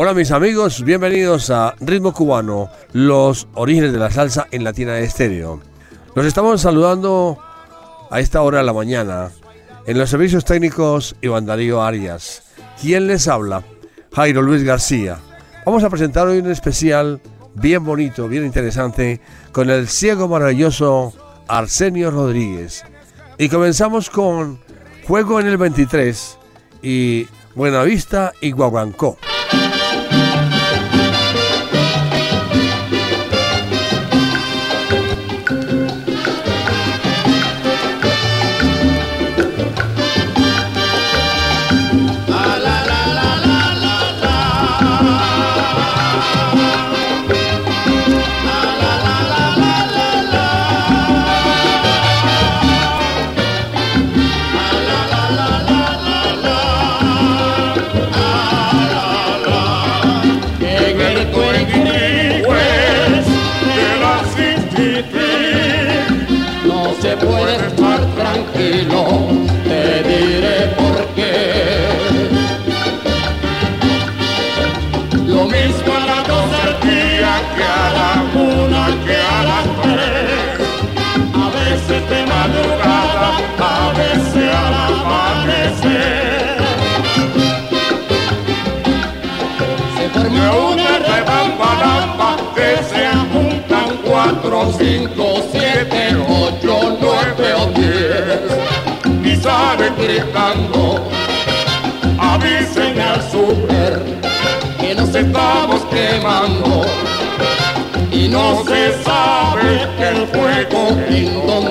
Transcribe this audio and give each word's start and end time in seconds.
Hola 0.00 0.14
mis 0.14 0.30
amigos, 0.30 0.84
bienvenidos 0.84 1.50
a 1.50 1.74
Ritmo 1.80 2.12
Cubano, 2.12 2.70
los 2.92 3.48
orígenes 3.54 3.92
de 3.92 3.98
la 3.98 4.10
salsa 4.10 4.46
en 4.52 4.62
Latina 4.62 4.98
Estéreo. 5.00 5.60
Los 6.14 6.24
estamos 6.24 6.60
saludando 6.60 7.38
a 8.10 8.20
esta 8.20 8.42
hora 8.42 8.58
de 8.58 8.64
la 8.64 8.72
mañana 8.72 9.30
en 9.86 9.98
los 9.98 10.08
servicios 10.08 10.44
técnicos 10.44 11.16
Iván 11.20 11.46
Darío 11.46 11.82
Arias. 11.82 12.42
¿Quién 12.80 13.08
les 13.08 13.26
habla? 13.26 13.64
Jairo 14.14 14.40
Luis 14.42 14.62
García. 14.62 15.18
Vamos 15.66 15.82
a 15.82 15.90
presentar 15.90 16.28
hoy 16.28 16.38
un 16.38 16.50
especial 16.50 17.20
bien 17.54 17.84
bonito, 17.84 18.28
bien 18.28 18.44
interesante, 18.44 19.20
con 19.50 19.68
el 19.68 19.88
ciego 19.88 20.28
maravilloso 20.28 21.12
Arsenio 21.48 22.10
Rodríguez. 22.12 22.84
Y 23.40 23.48
comenzamos 23.48 24.10
con 24.10 24.58
Juego 25.06 25.38
en 25.38 25.46
el 25.46 25.56
23 25.56 26.38
y 26.82 27.28
Buenavista 27.54 28.32
y 28.40 28.50
Guaguancó. 28.50 29.16
Cinco, 94.78 95.42
siete, 95.50 96.16
ocho, 96.28 96.96
nueve 97.00 97.54
o 97.54 97.66
diez. 97.78 98.50
Y 99.24 99.36
sale 99.36 99.90
gritando, 99.98 101.04
avisen 102.18 103.00
al 103.00 103.22
super 103.30 104.02
que 104.80 104.94
nos 104.94 105.14
estamos 105.14 105.82
quemando. 105.86 106.86
Y 108.12 108.28
no 108.28 108.64
se 108.64 109.02
sabe 109.02 109.86
el 110.00 110.26
fuego 110.28 110.88
en 111.08 111.46
donde 111.46 111.67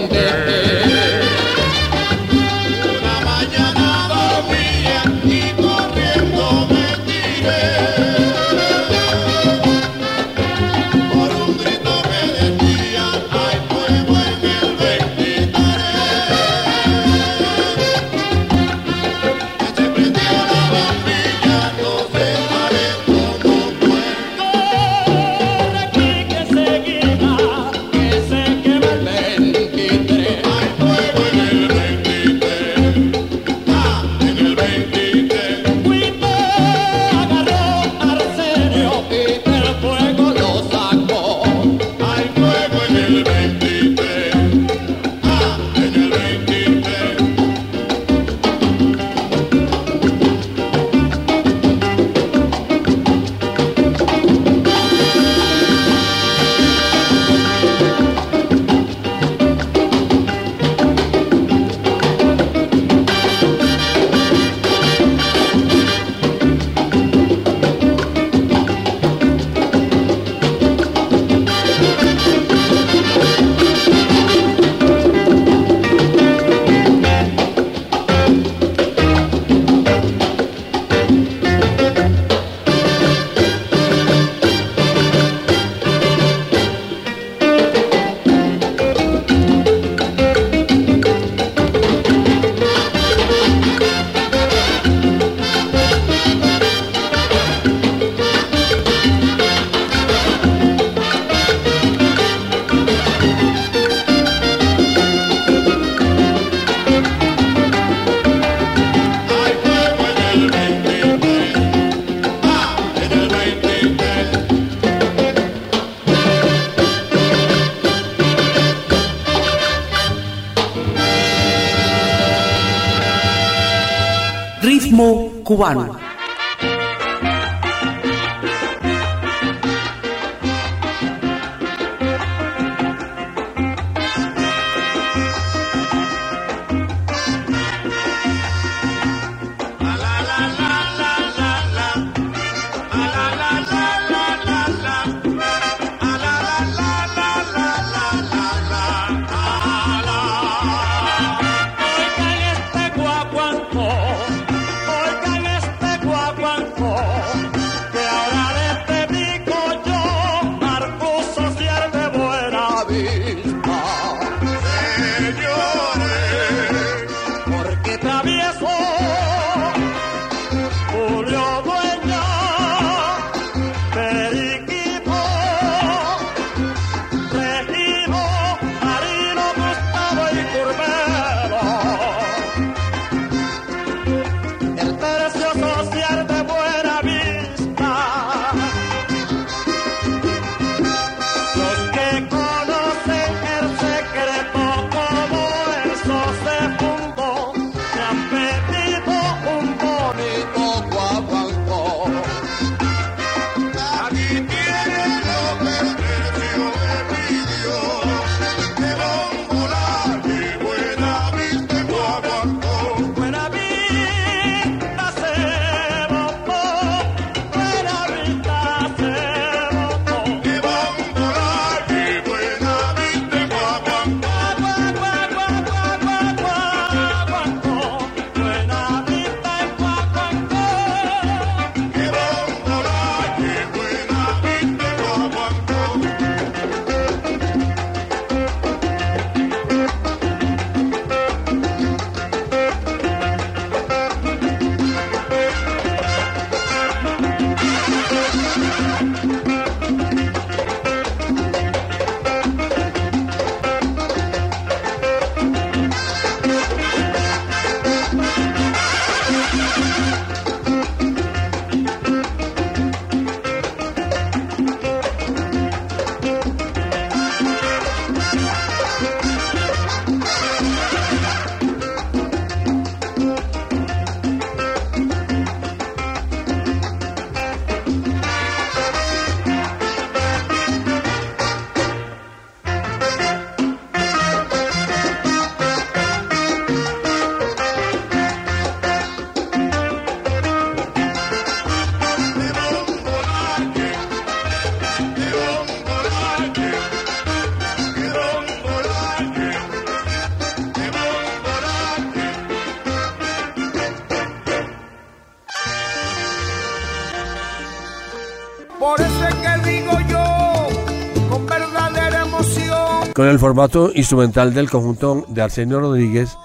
Con 313.27 313.33
el 313.33 313.39
formato 313.39 313.91
instrumental 313.93 314.53
del 314.53 314.69
conjunto 314.69 315.25
de 315.27 315.41
Arsenio 315.41 315.81
Rodríguez, 315.81 316.37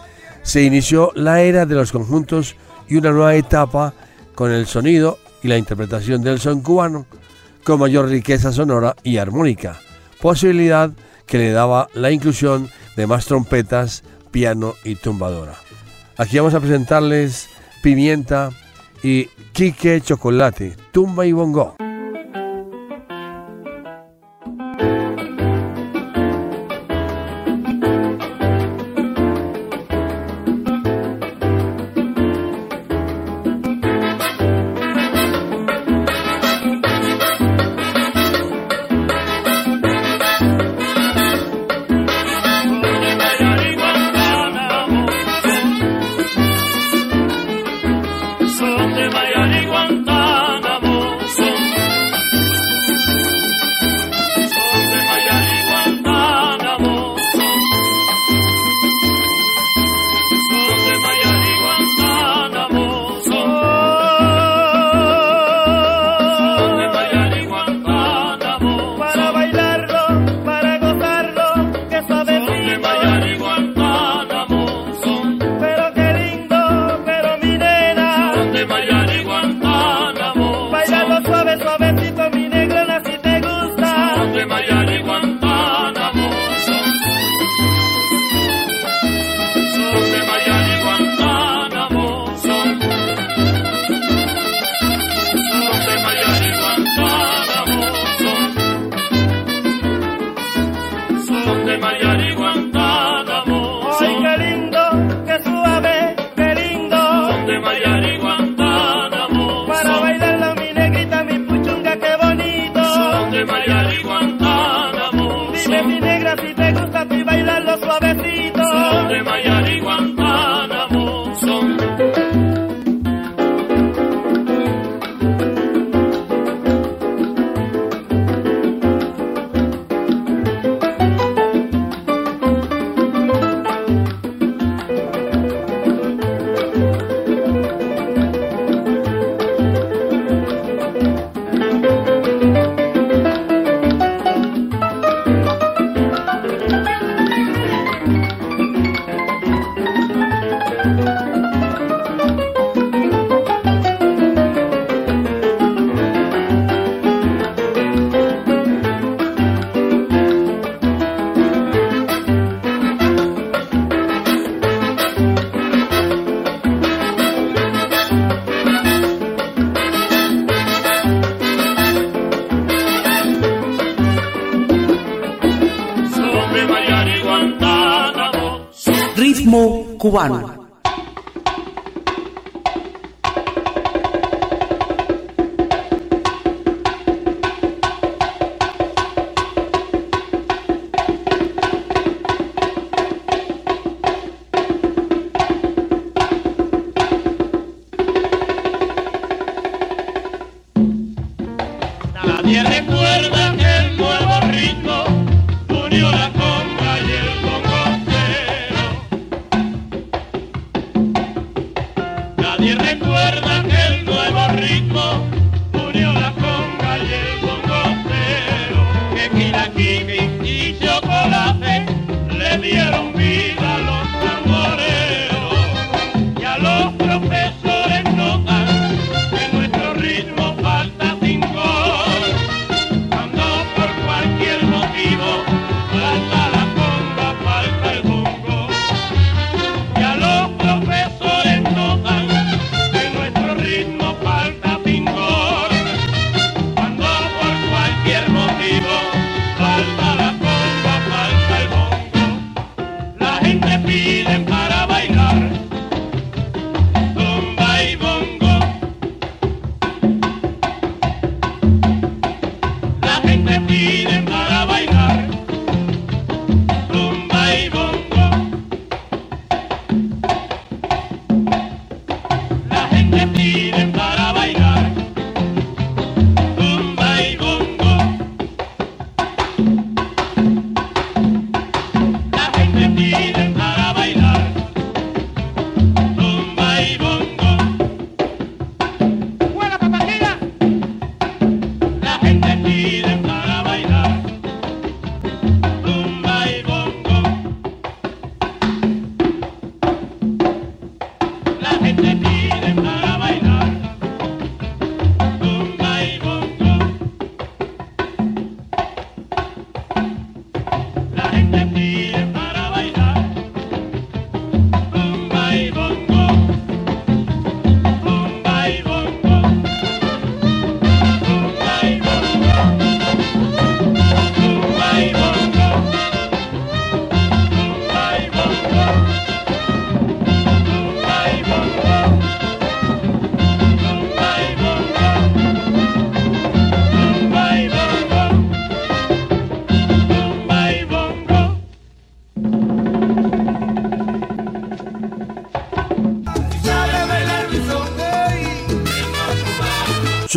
se 0.43 0.65
inició 0.65 1.13
la 1.15 1.41
era 1.41 1.65
de 1.65 1.77
los 1.77 1.93
conjuntos 1.93 2.57
y 2.89 2.97
una 2.97 3.13
nueva 3.13 3.37
etapa 3.37 3.95
con 4.35 4.51
el 4.51 4.67
sonido 4.67 5.17
y 5.45 5.47
la 5.47 5.59
interpretación 5.59 6.25
del 6.25 6.41
son 6.41 6.61
cubano 6.61 7.07
con 7.63 7.79
mayor 7.79 8.09
riqueza 8.09 8.51
sonora 8.51 8.97
y 9.05 9.19
armónica, 9.19 9.79
posibilidad 10.21 10.91
que 11.25 11.39
le 11.39 11.53
daba 11.53 11.87
la 11.95 12.11
inclusión 12.11 12.69
de 12.97 13.07
más 13.07 13.27
trompetas, 13.27 14.03
piano 14.33 14.75
y 14.83 14.97
tumbadora. 14.97 15.55
Aquí 16.17 16.37
vamos 16.37 16.55
a 16.55 16.59
presentarles 16.59 17.49
Pimienta 17.81 18.51
y 19.05 19.27
Quique 19.53 20.01
Chocolate, 20.01 20.75
Tumba 20.91 21.27
y 21.27 21.31
Bongo. 21.31 21.77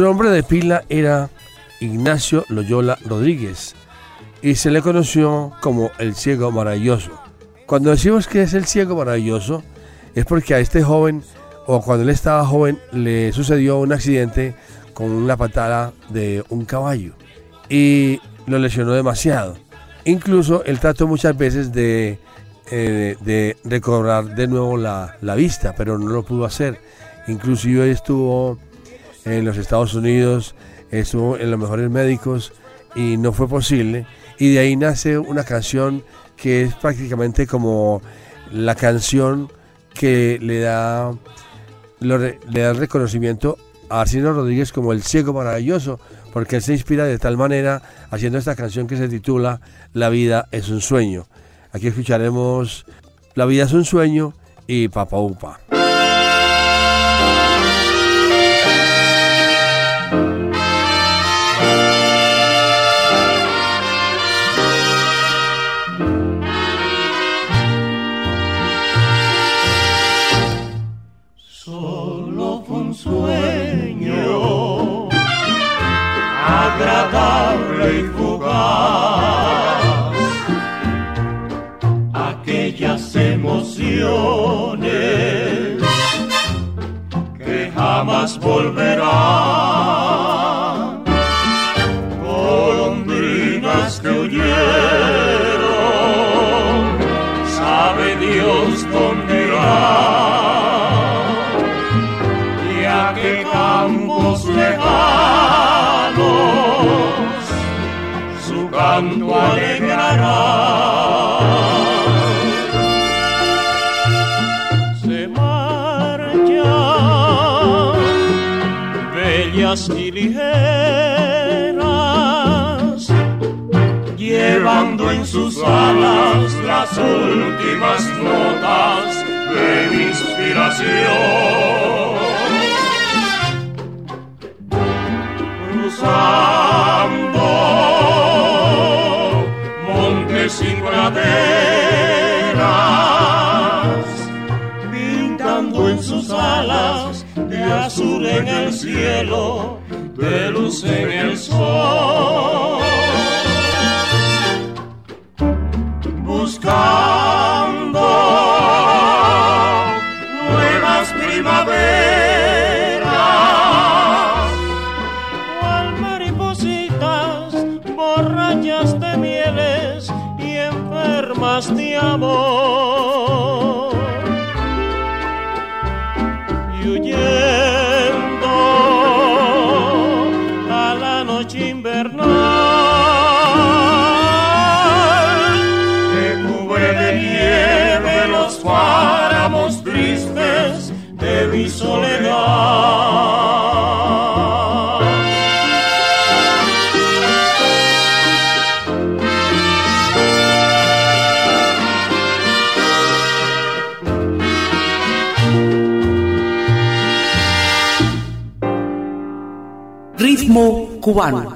Nombre 0.05 0.29
de 0.29 0.43
pila 0.43 0.83
era 0.87 1.31
Ignacio 1.79 2.45
Loyola 2.49 2.95
Rodríguez 3.05 3.73
y 4.43 4.53
se 4.53 4.69
le 4.69 4.83
conoció 4.83 5.51
como 5.61 5.89
el 5.97 6.13
ciego 6.13 6.51
maravilloso. 6.51 7.19
Cuando 7.65 7.89
decimos 7.89 8.27
que 8.27 8.43
es 8.43 8.53
el 8.53 8.65
ciego 8.65 8.95
maravilloso 8.95 9.63
es 10.13 10.23
porque 10.25 10.53
a 10.53 10.59
este 10.59 10.83
joven 10.83 11.23
o 11.65 11.81
cuando 11.81 12.03
él 12.03 12.09
estaba 12.09 12.45
joven 12.45 12.77
le 12.91 13.31
sucedió 13.31 13.79
un 13.79 13.93
accidente 13.93 14.53
con 14.93 15.09
una 15.09 15.37
patada 15.37 15.91
de 16.09 16.43
un 16.49 16.65
caballo 16.65 17.13
y 17.67 18.21
lo 18.45 18.59
lesionó 18.59 18.93
demasiado. 18.93 19.57
Incluso 20.03 20.63
él 20.65 20.79
trató 20.79 21.07
muchas 21.07 21.35
veces 21.35 21.73
de, 21.73 22.19
eh, 22.69 23.17
de 23.21 23.57
recobrar 23.63 24.35
de 24.35 24.45
nuevo 24.45 24.77
la, 24.77 25.17
la, 25.21 25.33
vista, 25.33 25.73
pero 25.75 25.97
no 25.97 26.11
lo 26.11 26.21
pudo 26.21 26.45
hacer. 26.45 26.79
Inclusive 27.27 27.89
estuvo 27.89 28.59
en 29.25 29.43
los 29.43 29.57
Estados 29.57 29.93
Unidos, 29.93 30.55
estuvo 30.91 31.37
en 31.37 31.51
los 31.51 31.59
mejores 31.59 31.89
médicos 31.89 32.53
y 32.95 33.17
no 33.17 33.33
fue 33.33 33.47
posible. 33.47 34.05
Y 34.39 34.53
de 34.53 34.59
ahí 34.59 34.75
nace 34.75 35.17
una 35.17 35.43
canción 35.43 36.03
que 36.37 36.63
es 36.63 36.75
prácticamente 36.75 37.47
como 37.47 38.01
la 38.51 38.75
canción 38.75 39.51
que 39.93 40.37
le 40.41 40.59
da, 40.59 41.13
le 41.99 42.61
da 42.61 42.73
reconocimiento 42.73 43.57
a 43.89 44.01
Arsino 44.01 44.33
Rodríguez 44.33 44.71
como 44.71 44.93
el 44.93 45.03
ciego 45.03 45.33
maravilloso, 45.33 45.99
porque 46.33 46.57
él 46.57 46.61
se 46.61 46.73
inspira 46.73 47.05
de 47.05 47.17
tal 47.17 47.37
manera 47.37 47.81
haciendo 48.11 48.37
esta 48.37 48.55
canción 48.55 48.87
que 48.87 48.97
se 48.97 49.07
titula 49.07 49.61
La 49.93 50.09
vida 50.09 50.47
es 50.51 50.69
un 50.69 50.81
sueño. 50.81 51.27
Aquí 51.71 51.87
escucharemos 51.87 52.85
La 53.35 53.45
vida 53.45 53.63
es 53.63 53.73
un 53.73 53.85
sueño 53.85 54.33
y 54.67 54.87
Papa 54.89 55.17
Upa. 55.17 55.59
Jamás 88.45 88.53
volverán. 88.53 89.05
Golondrinas 92.23 93.99
que 93.99 94.09
huyeron, 94.09 94.45
sabe 97.57 98.15
Dios 98.17 98.85
dónde 98.91 99.47
irán. 99.47 100.05
Y 102.71 102.85
a 102.85 103.13
qué 103.15 103.45
campos 103.51 104.45
lejanos 104.45 104.85
su 108.47 108.69
canto 108.69 109.35
alegrará. 109.35 111.24
En 125.15 125.25
sus 125.25 125.57
alas 125.63 126.53
las 126.65 126.97
últimas 126.97 128.01
notas 128.21 129.25
de 129.53 129.89
mi 129.91 130.03
inspiración. 130.03 130.85
Cruzando 135.71 137.45
montes 139.87 140.61
y 140.61 140.71
praderas, 140.81 141.15
pintando 144.91 145.89
en 145.89 146.03
sus 146.03 146.29
alas 146.31 147.25
de 147.35 147.63
azul 147.63 148.25
en 148.25 148.47
el 148.47 148.73
cielo, 148.73 149.79
cubano. 211.15 211.54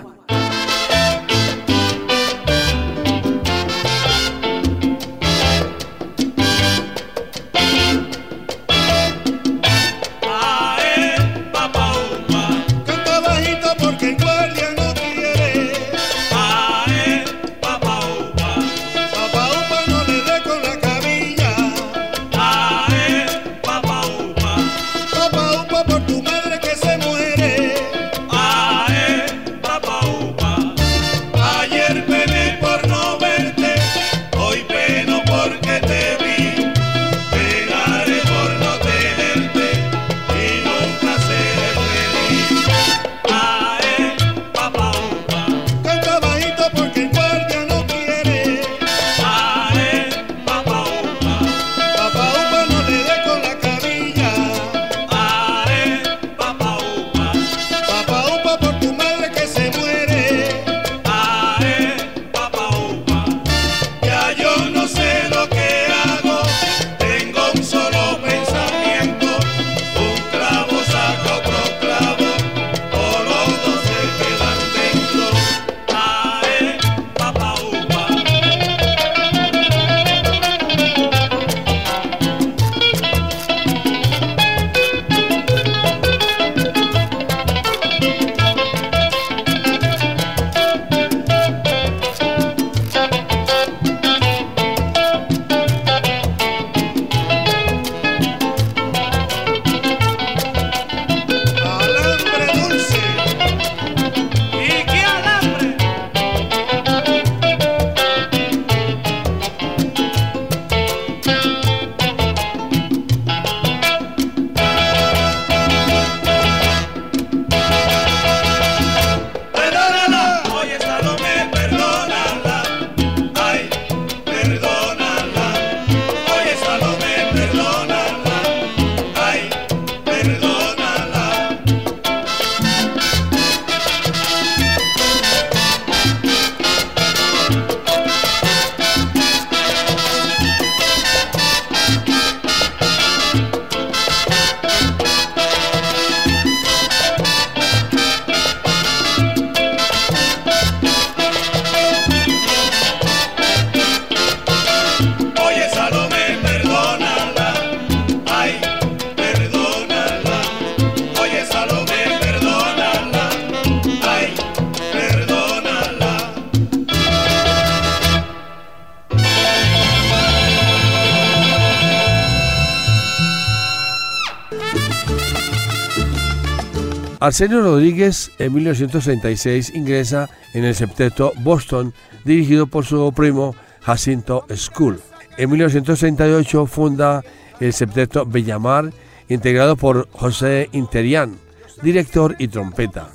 Arsenio 177.40 177.62
Rodríguez 177.62 178.32
en 178.38 178.54
1936 178.54 179.74
ingresa 179.74 180.30
en 180.54 180.66
el 180.66 180.76
septeto 180.76 181.32
Boston, 181.38 181.94
dirigido 182.26 182.68
por 182.68 182.86
su 182.86 183.14
primo 183.14 183.56
Jacinto 183.80 184.46
School. 184.54 185.00
En 185.38 185.50
1938 185.50 186.66
funda 186.66 187.24
el 187.62 187.72
septeto 187.72 188.26
Bellamar, 188.26 188.92
integrado 189.30 189.78
por 189.78 190.10
José 190.12 190.68
Interián, 190.74 191.38
director 191.82 192.36
y 192.40 192.50
trompeta. 192.50 193.08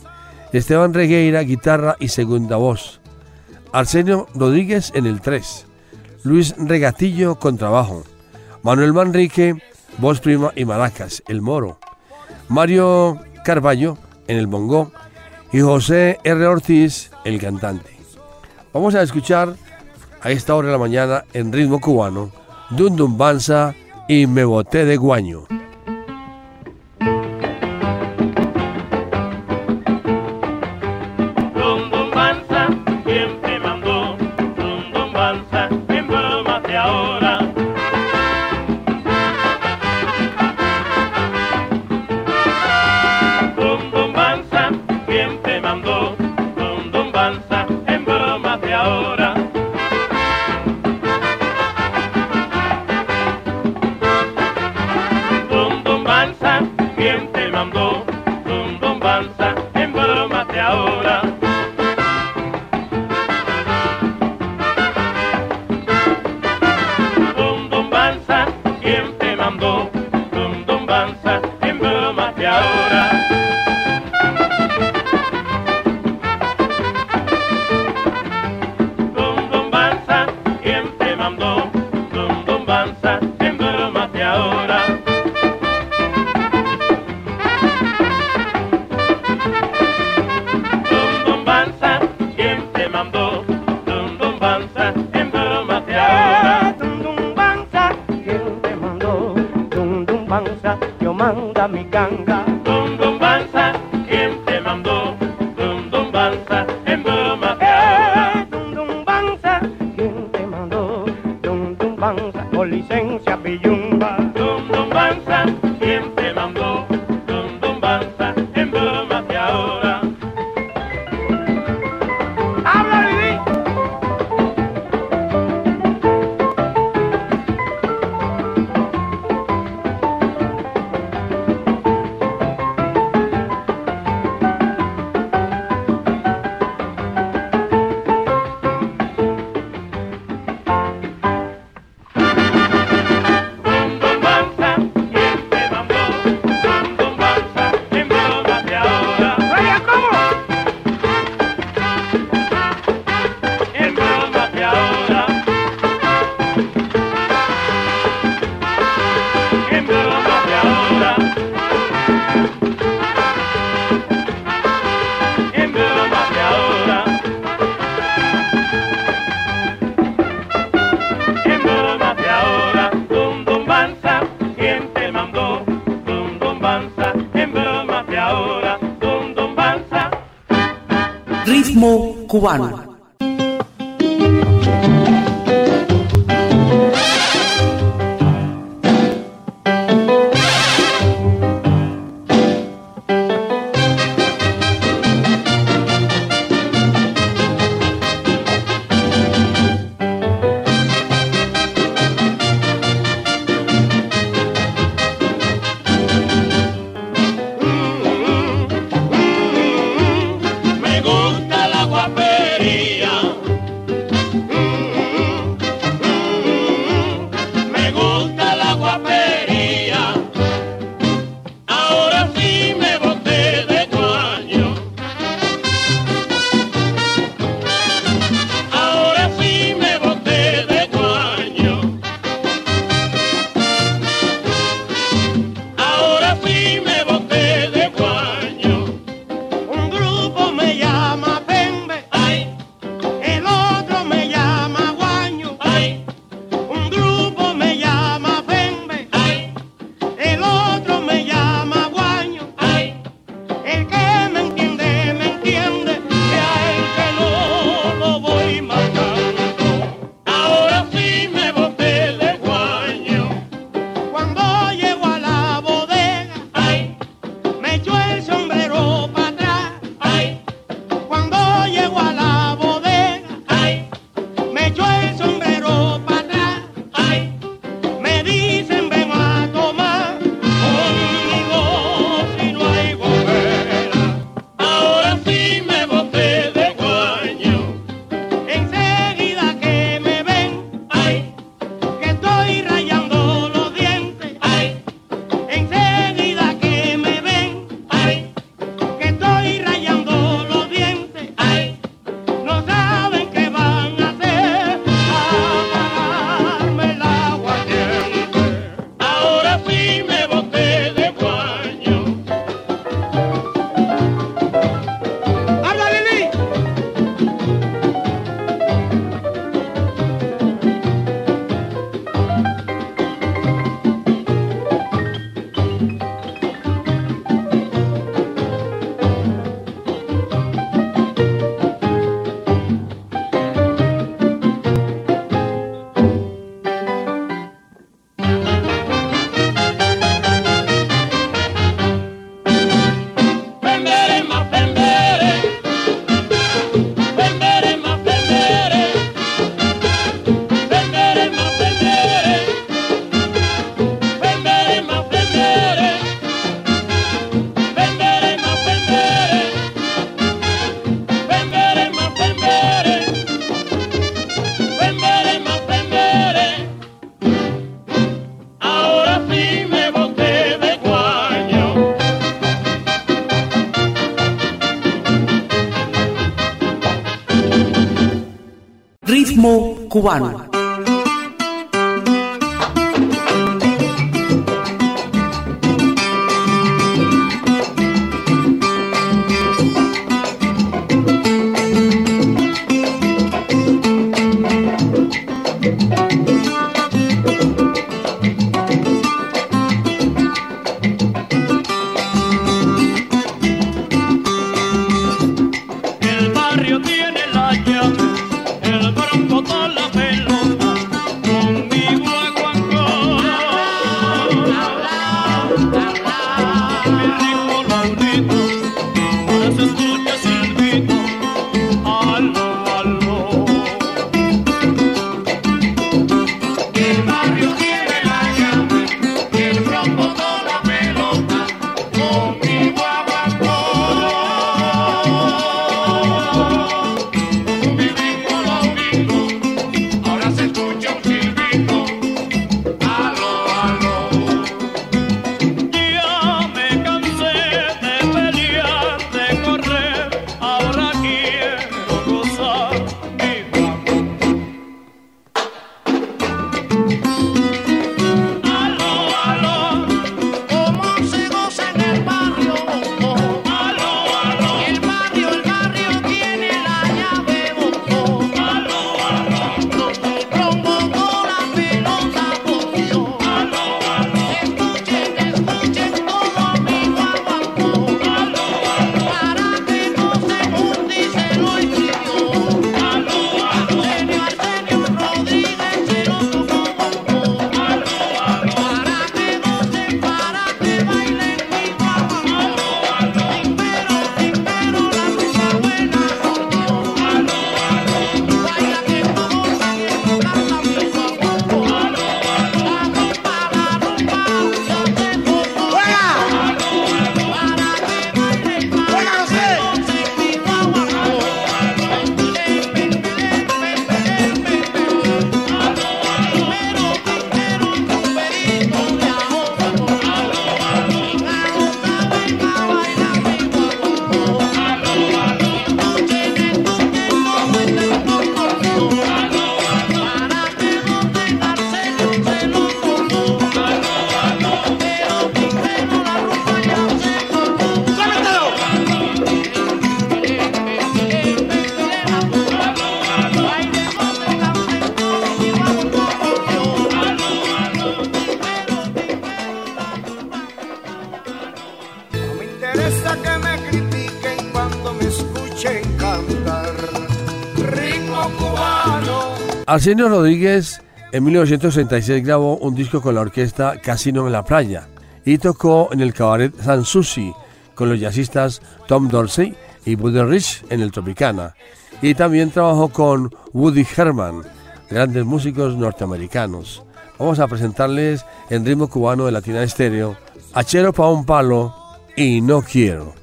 Esteban 0.54 0.94
Regueira, 0.94 1.42
guitarra 1.42 1.96
y 2.00 2.08
segunda 2.08 2.56
voz. 2.56 3.02
Arsenio 3.72 4.26
Rodríguez 4.34 4.90
en 4.94 5.04
el 5.04 5.20
3. 5.20 5.66
Luis 6.22 6.54
Regatillo, 6.56 7.34
contrabajo. 7.34 8.04
Manuel 8.62 8.94
Manrique, 8.94 9.54
voz 9.98 10.20
prima 10.20 10.50
y 10.56 10.64
maracas, 10.64 11.22
el 11.28 11.42
moro. 11.42 11.78
Mario 12.48 13.20
Carballo 13.44 13.98
en 14.26 14.36
el 14.36 14.46
bongo 14.46 14.90
y 15.52 15.60
José 15.60 16.18
R. 16.24 16.46
Ortiz, 16.46 17.10
el 17.24 17.40
cantante. 17.40 17.90
Vamos 18.72 18.94
a 18.94 19.02
escuchar 19.02 19.54
a 20.20 20.30
esta 20.30 20.54
hora 20.54 20.68
de 20.68 20.72
la 20.72 20.78
mañana 20.78 21.24
en 21.32 21.52
ritmo 21.52 21.80
cubano, 21.80 22.32
Dundumbanza 22.70 23.74
y 24.08 24.26
Me 24.26 24.44
Boté 24.44 24.84
de 24.84 24.96
Guaño. 24.96 25.44
Arsenio 559.66 560.08
Rodríguez 560.08 560.82
en 561.12 561.24
1966 561.24 562.24
grabó 562.24 562.58
un 562.58 562.74
disco 562.74 563.00
con 563.00 563.14
la 563.14 563.22
orquesta 563.22 563.80
Casino 563.80 564.26
en 564.26 564.32
la 564.32 564.44
Playa 564.44 564.88
y 565.24 565.38
tocó 565.38 565.88
en 565.90 566.00
el 566.00 566.12
cabaret 566.12 566.54
Sanssouci 566.60 567.32
con 567.74 567.88
los 567.88 567.98
jazzistas 567.98 568.60
Tom 568.86 569.08
Dorsey 569.08 569.56
y 569.86 569.94
Buddy 569.94 570.22
Rich 570.22 570.64
en 570.68 570.80
el 570.80 570.92
Tropicana. 570.92 571.54
Y 572.02 572.14
también 572.14 572.50
trabajó 572.50 572.88
con 572.88 573.34
Woody 573.52 573.86
Herman, 573.96 574.42
grandes 574.90 575.24
músicos 575.24 575.76
norteamericanos. 575.76 576.82
Vamos 577.18 577.38
a 577.38 577.48
presentarles 577.48 578.24
en 578.50 578.66
ritmo 578.66 578.88
cubano 578.88 579.24
de 579.24 579.32
Latina 579.32 579.62
Estéreo, 579.62 580.16
Achero 580.52 580.92
pa' 580.92 581.08
un 581.08 581.24
palo 581.24 581.74
y 582.16 582.40
No 582.42 582.60
Quiero. 582.60 583.14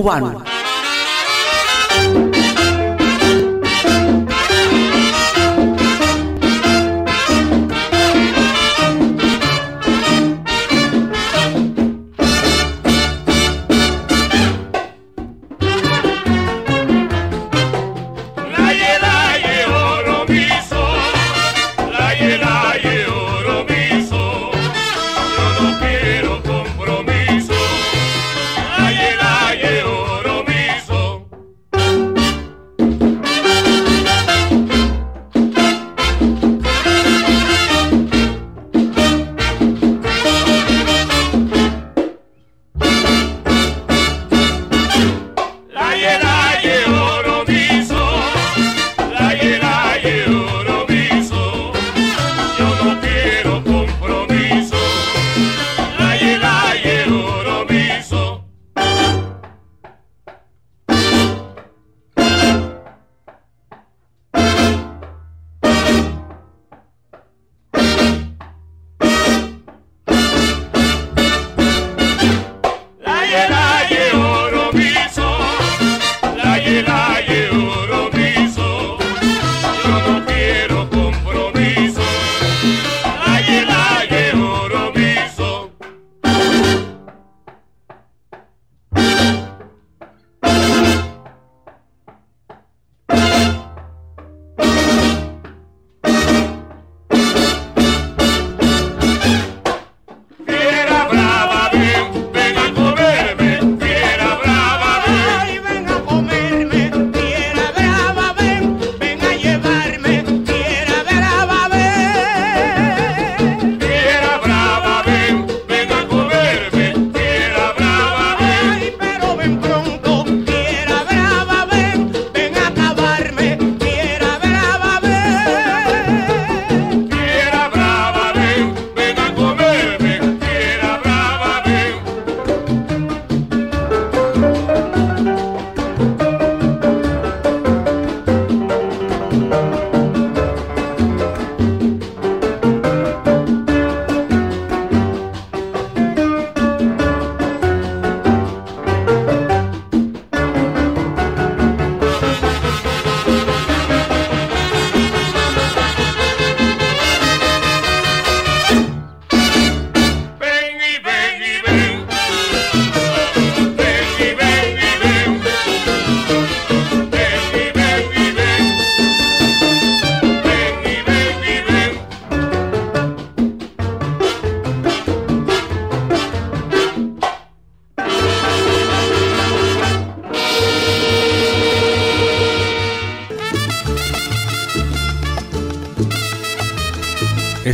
Cubano. 0.00 0.49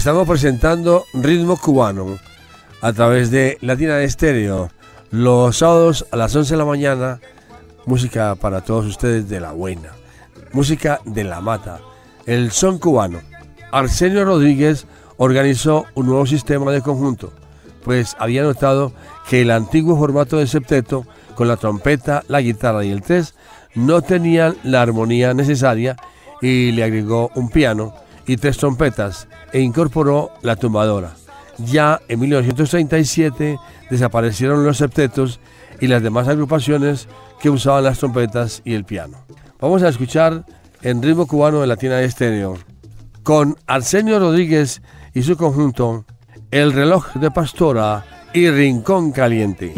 Estamos 0.06 0.28
presentando 0.28 1.04
Ritmo 1.14 1.56
Cubano 1.56 2.16
a 2.80 2.92
través 2.92 3.32
de 3.32 3.58
Latina 3.60 4.00
Estéreo. 4.02 4.70
Los 5.10 5.56
sábados 5.56 6.06
a 6.12 6.16
las 6.16 6.32
11 6.36 6.54
de 6.54 6.58
la 6.58 6.64
mañana, 6.64 7.20
música 7.86 8.36
para 8.36 8.60
todos 8.60 8.86
ustedes 8.86 9.28
de 9.28 9.40
la 9.40 9.50
buena. 9.50 9.90
Música 10.52 11.00
de 11.04 11.24
la 11.24 11.40
mata. 11.40 11.80
El 12.24 12.52
son 12.52 12.78
cubano. 12.78 13.18
Arsenio 13.72 14.24
Rodríguez 14.24 14.86
organizó 15.16 15.86
un 15.96 16.06
nuevo 16.06 16.24
sistema 16.24 16.70
de 16.70 16.82
conjunto, 16.82 17.32
pues 17.82 18.14
había 18.20 18.44
notado 18.44 18.92
que 19.28 19.42
el 19.42 19.50
antiguo 19.50 19.98
formato 19.98 20.38
de 20.38 20.46
septeto, 20.46 21.04
con 21.34 21.48
la 21.48 21.56
trompeta, 21.56 22.22
la 22.28 22.40
guitarra 22.42 22.84
y 22.84 22.92
el 22.92 23.02
tres, 23.02 23.34
no 23.74 24.02
tenían 24.02 24.56
la 24.62 24.82
armonía 24.82 25.34
necesaria 25.34 25.96
y 26.40 26.70
le 26.70 26.84
agregó 26.84 27.32
un 27.34 27.48
piano 27.48 28.05
y 28.26 28.36
tres 28.36 28.58
trompetas 28.58 29.28
e 29.52 29.60
incorporó 29.60 30.30
la 30.42 30.56
tumbadora. 30.56 31.14
Ya 31.58 32.00
en 32.08 32.20
1937 32.20 33.58
desaparecieron 33.90 34.64
los 34.64 34.78
septetos 34.78 35.40
y 35.80 35.86
las 35.86 36.02
demás 36.02 36.28
agrupaciones 36.28 37.08
que 37.40 37.50
usaban 37.50 37.84
las 37.84 37.98
trompetas 37.98 38.62
y 38.64 38.74
el 38.74 38.84
piano. 38.84 39.18
Vamos 39.60 39.82
a 39.82 39.88
escuchar 39.88 40.44
en 40.82 41.02
ritmo 41.02 41.26
cubano 41.26 41.60
de 41.60 41.66
Latina 41.66 42.00
Estéreo 42.00 42.58
con 43.22 43.56
Arsenio 43.66 44.18
Rodríguez 44.18 44.82
y 45.14 45.22
su 45.22 45.36
conjunto 45.36 46.04
El 46.50 46.72
reloj 46.72 47.14
de 47.14 47.30
Pastora 47.30 48.04
y 48.32 48.50
Rincón 48.50 49.12
Caliente. 49.12 49.72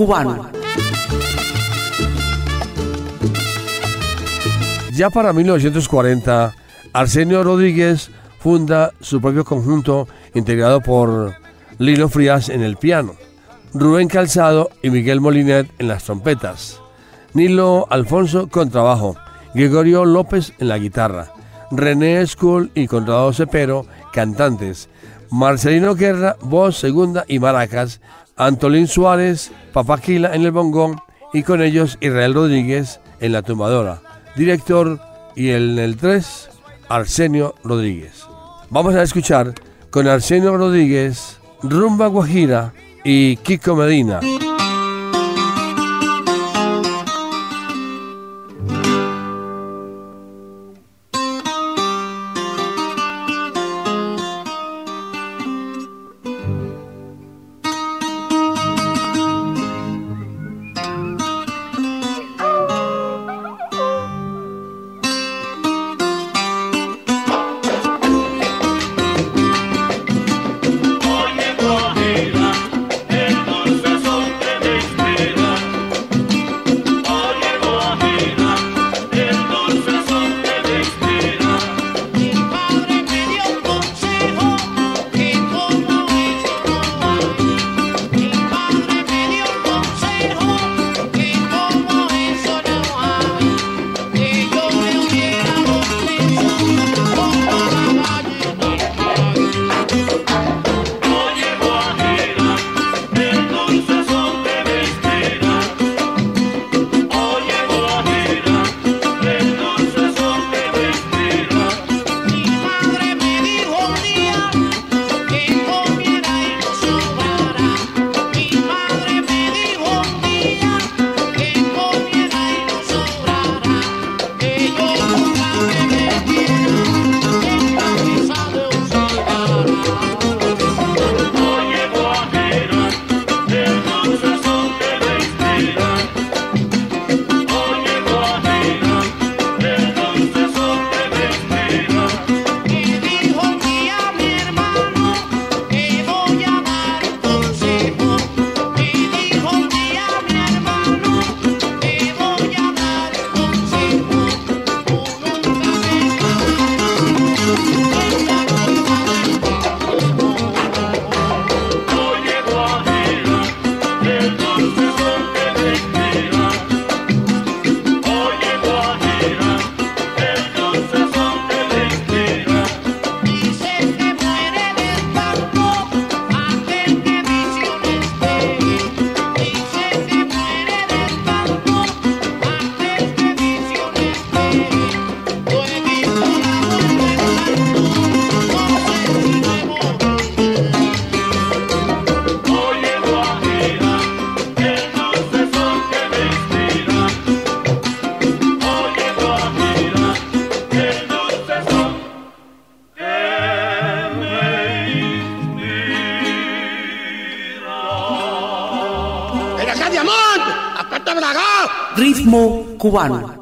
cubano. 0.00 0.48
Ya 4.92 5.10
para 5.10 5.34
1940, 5.34 6.54
Arsenio 6.94 7.44
Rodríguez 7.44 8.10
funda 8.38 8.94
su 9.02 9.20
propio 9.20 9.44
conjunto 9.44 10.08
integrado 10.32 10.80
por 10.80 11.34
Lino 11.76 12.08
Frías 12.08 12.48
en 12.48 12.62
el 12.62 12.78
piano, 12.78 13.12
Rubén 13.74 14.08
Calzado 14.08 14.70
y 14.82 14.88
Miguel 14.88 15.20
Molinet 15.20 15.70
en 15.78 15.88
las 15.88 16.04
trompetas, 16.04 16.80
Nilo 17.34 17.86
Alfonso 17.90 18.48
contrabajo, 18.48 19.16
Gregorio 19.54 20.06
López 20.06 20.54
en 20.60 20.68
la 20.68 20.78
guitarra, 20.78 21.30
René 21.70 22.26
School 22.26 22.70
y 22.74 22.86
Conrado 22.86 23.34
Cepero 23.34 23.84
cantantes, 24.14 24.88
Marcelino 25.30 25.94
Guerra 25.94 26.36
voz 26.40 26.78
segunda 26.78 27.26
y 27.28 27.38
maracas 27.38 28.00
Antolín 28.40 28.88
Suárez, 28.88 29.52
Papaquila 29.74 30.34
en 30.34 30.46
el 30.46 30.50
bongón 30.50 30.96
y 31.34 31.42
con 31.42 31.60
ellos 31.60 31.98
Israel 32.00 32.32
Rodríguez 32.32 32.98
en 33.20 33.32
la 33.32 33.42
tumbadora. 33.42 34.00
Director 34.34 34.98
y 35.36 35.50
en 35.50 35.78
el 35.78 35.98
3, 35.98 36.48
Arsenio 36.88 37.54
Rodríguez. 37.62 38.24
Vamos 38.70 38.94
a 38.94 39.02
escuchar 39.02 39.52
con 39.90 40.08
Arsenio 40.08 40.56
Rodríguez, 40.56 41.38
Rumba 41.62 42.06
Guajira 42.06 42.72
y 43.04 43.36
Kiko 43.36 43.76
Medina. 43.76 44.20
ritmo 212.30 212.64
cubano. 212.78 213.39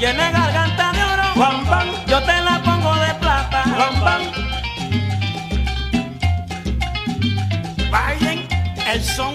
Tiene 0.00 0.32
garganta 0.32 0.92
de 0.92 1.04
oro. 1.04 1.22
Juan 1.34 1.66
Pan. 1.66 1.86
Yo 2.06 2.22
te 2.22 2.40
la 2.40 2.62
pongo 2.64 2.94
de 2.94 3.14
plata. 3.16 3.64
Juan 3.64 4.00
Pan. 4.00 4.22
Bailen 7.90 8.48
el 8.90 9.04
son 9.04 9.34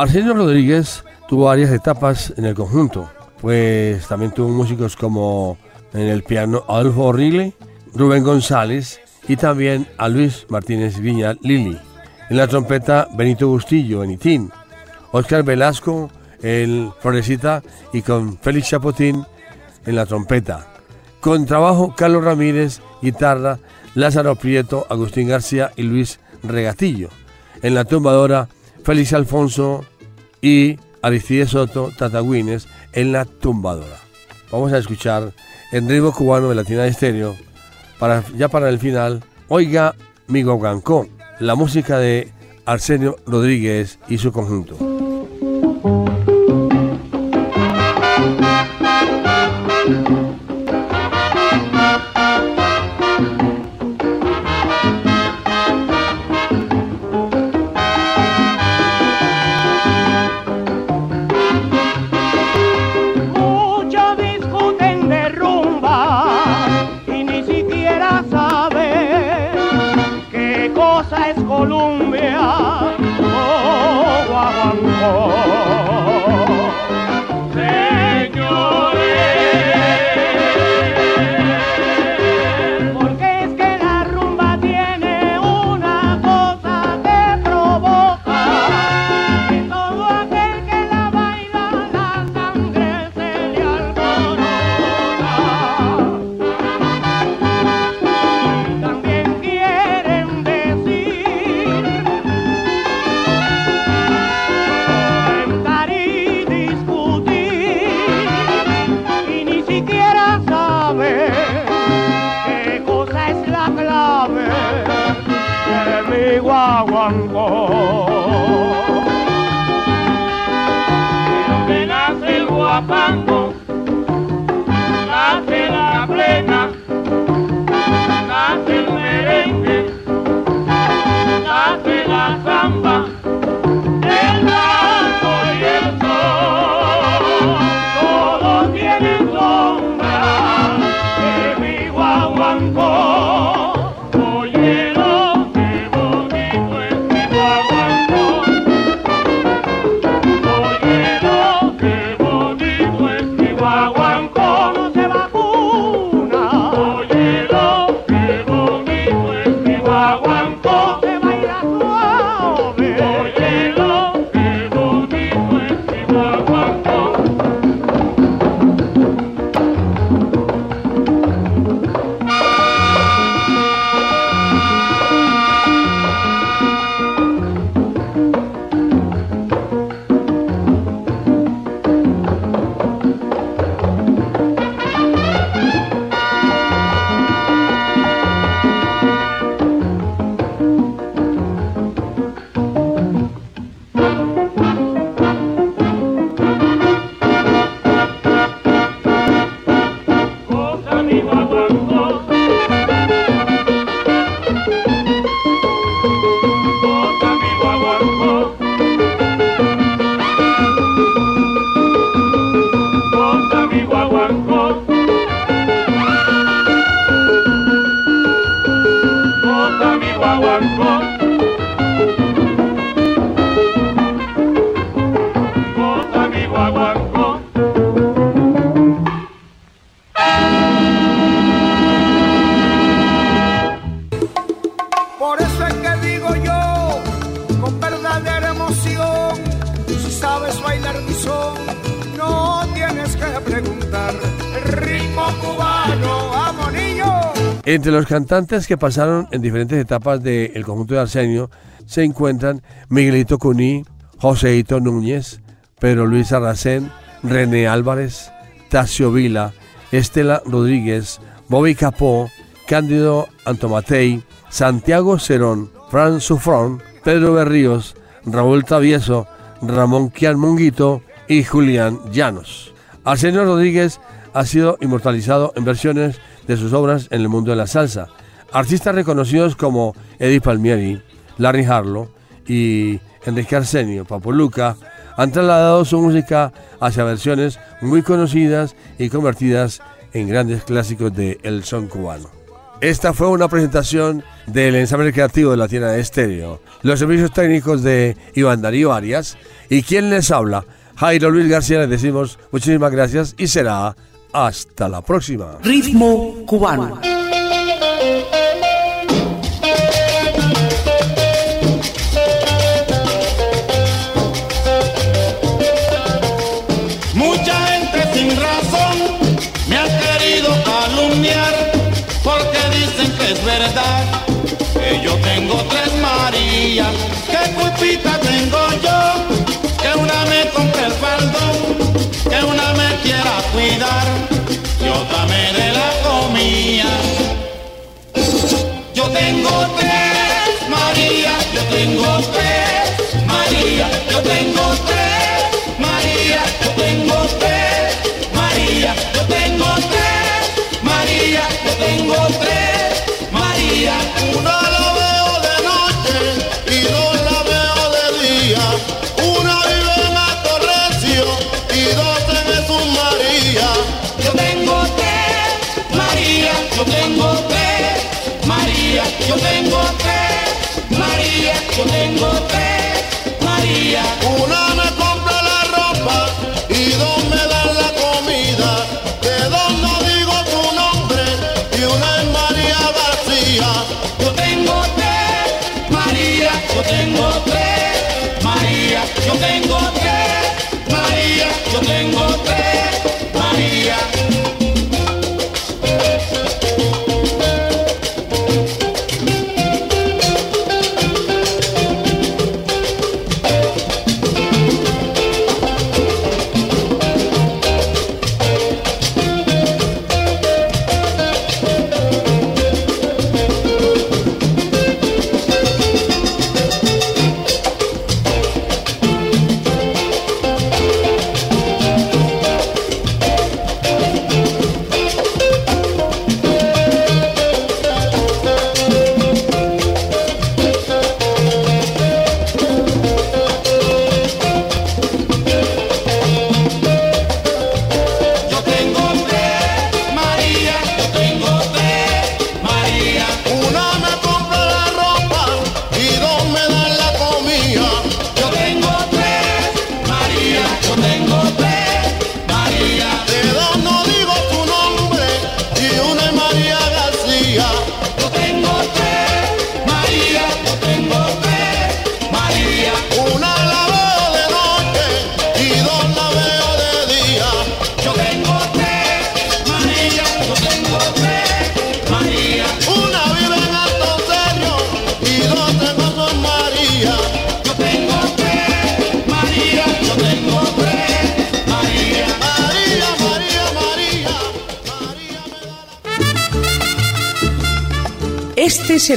Arsenio 0.00 0.32
Rodríguez 0.32 1.04
tuvo 1.28 1.44
varias 1.44 1.70
etapas 1.70 2.32
en 2.38 2.46
el 2.46 2.54
conjunto, 2.54 3.10
pues 3.38 4.08
también 4.08 4.32
tuvo 4.32 4.48
músicos 4.48 4.96
como 4.96 5.58
en 5.92 6.08
el 6.08 6.22
piano 6.22 6.64
Adolfo 6.68 7.02
Orrile, 7.02 7.52
Rubén 7.92 8.24
González 8.24 8.98
y 9.28 9.36
también 9.36 9.86
a 9.98 10.08
Luis 10.08 10.46
Martínez 10.48 10.98
Viña 11.00 11.36
Lili. 11.42 11.78
En 12.30 12.36
la 12.38 12.48
trompeta 12.48 13.08
Benito 13.14 13.48
Bustillo, 13.48 14.02
en 14.02 14.12
Itín, 14.12 14.50
Oscar 15.12 15.42
Velasco, 15.42 16.10
en 16.42 16.94
Florecita 17.00 17.62
y 17.92 18.00
con 18.00 18.38
Félix 18.38 18.70
Chapotín 18.70 19.26
en 19.84 19.96
la 19.96 20.06
trompeta. 20.06 20.66
Con 21.20 21.44
trabajo 21.44 21.94
Carlos 21.94 22.24
Ramírez, 22.24 22.80
guitarra, 23.02 23.58
Lázaro 23.94 24.34
Prieto, 24.34 24.86
Agustín 24.88 25.28
García 25.28 25.72
y 25.76 25.82
Luis 25.82 26.20
Regatillo. 26.42 27.10
En 27.60 27.74
la 27.74 27.84
tumbadora 27.84 28.48
Félix 28.82 29.12
Alfonso, 29.12 29.84
y 30.40 30.78
Aristides 31.02 31.50
Soto 31.50 31.90
Tatagüines 31.96 32.68
en 32.92 33.12
la 33.12 33.24
tumbadora. 33.24 33.98
Vamos 34.50 34.72
a 34.72 34.78
escuchar 34.78 35.32
en 35.72 35.88
ritmo 35.88 36.12
cubano 36.12 36.48
de 36.48 36.54
Latina 36.54 36.86
Estéreo, 36.86 37.36
para, 37.98 38.24
ya 38.36 38.48
para 38.48 38.68
el 38.68 38.78
final, 38.78 39.22
Oiga 39.48 39.94
mi 40.26 40.42
Gogancó, 40.42 41.06
la 41.38 41.54
música 41.54 41.98
de 41.98 42.32
Arsenio 42.64 43.16
Rodríguez 43.26 43.98
y 44.08 44.18
su 44.18 44.32
conjunto. 44.32 44.76
Entre 247.90 248.02
los 248.02 248.08
cantantes 248.08 248.68
que 248.68 248.78
pasaron 248.78 249.26
en 249.32 249.42
diferentes 249.42 249.76
etapas 249.76 250.22
del 250.22 250.64
conjunto 250.64 250.94
de 250.94 251.00
Arsenio 251.00 251.50
se 251.86 252.04
encuentran 252.04 252.62
Miguelito 252.88 253.36
Cuní, 253.36 253.84
Joseito 254.16 254.78
Núñez, 254.78 255.40
Pedro 255.80 256.06
Luis 256.06 256.30
Arracén, 256.30 256.92
René 257.24 257.66
Álvarez, 257.66 258.30
Tacio 258.68 259.10
Vila, 259.10 259.54
Estela 259.90 260.40
Rodríguez, 260.46 261.20
Bobby 261.48 261.74
Capó, 261.74 262.30
Cándido 262.68 263.26
Antomatei, 263.44 264.22
Santiago 264.50 265.18
Cerón, 265.18 265.72
Fran 265.90 266.20
Sufrón, 266.20 266.80
Pedro 267.02 267.32
Berríos, 267.32 267.96
Raúl 268.24 268.64
Tavieso, 268.64 269.26
Ramón 269.62 270.10
Kian 270.10 270.38
Munguito 270.38 271.02
y 271.26 271.42
Julián 271.42 271.98
Llanos. 272.12 272.72
Arsenio 273.02 273.44
Rodríguez 273.44 274.00
ha 274.32 274.46
sido 274.46 274.78
inmortalizado 274.80 275.52
en 275.56 275.64
versiones 275.64 276.20
de 276.50 276.56
sus 276.56 276.72
obras 276.72 277.06
en 277.12 277.20
el 277.20 277.28
mundo 277.28 277.52
de 277.52 277.56
la 277.56 277.68
salsa. 277.68 278.08
Artistas 278.52 278.92
reconocidos 278.92 279.54
como 279.54 279.94
Eddie 280.18 280.40
Palmieri, 280.40 281.00
Larry 281.38 281.64
Harlow 281.64 282.08
y 282.44 282.98
Enrique 283.24 283.54
Arsenio, 283.54 284.04
Papo 284.04 284.32
Luca, 284.32 284.76
han 285.16 285.30
trasladado 285.30 285.84
su 285.84 286.00
música 286.00 286.52
hacia 286.80 287.04
versiones 287.04 287.60
muy 287.80 288.02
conocidas 288.02 288.74
y 288.98 289.10
convertidas 289.10 289.80
en 290.12 290.28
grandes 290.28 290.64
clásicos 290.64 291.14
de 291.14 291.38
el 291.44 291.62
son 291.62 291.86
cubano. 291.86 292.28
Esta 292.80 293.12
fue 293.12 293.28
una 293.28 293.46
presentación 293.46 294.24
del 294.48 294.74
ensamble 294.74 295.12
creativo 295.12 295.52
de 295.52 295.56
la 295.56 295.68
tienda 295.68 295.92
de 295.92 296.00
estéreo, 296.00 296.60
los 296.82 296.98
servicios 296.98 297.32
técnicos 297.32 297.84
de 297.84 298.16
Iván 298.34 298.60
Darío 298.60 298.92
Arias 298.92 299.38
y 299.68 299.82
quien 299.84 300.10
les 300.10 300.32
habla, 300.32 300.64
Jairo 300.96 301.30
Luis 301.30 301.48
García. 301.48 301.78
Les 301.80 301.90
decimos 301.90 302.40
muchísimas 302.50 302.90
gracias 302.90 303.36
y 303.38 303.46
será 303.46 303.94
hasta 304.32 304.88
la 304.88 305.02
próxima. 305.02 305.58
Ritmo 305.62 306.34
cubano. 306.46 307.09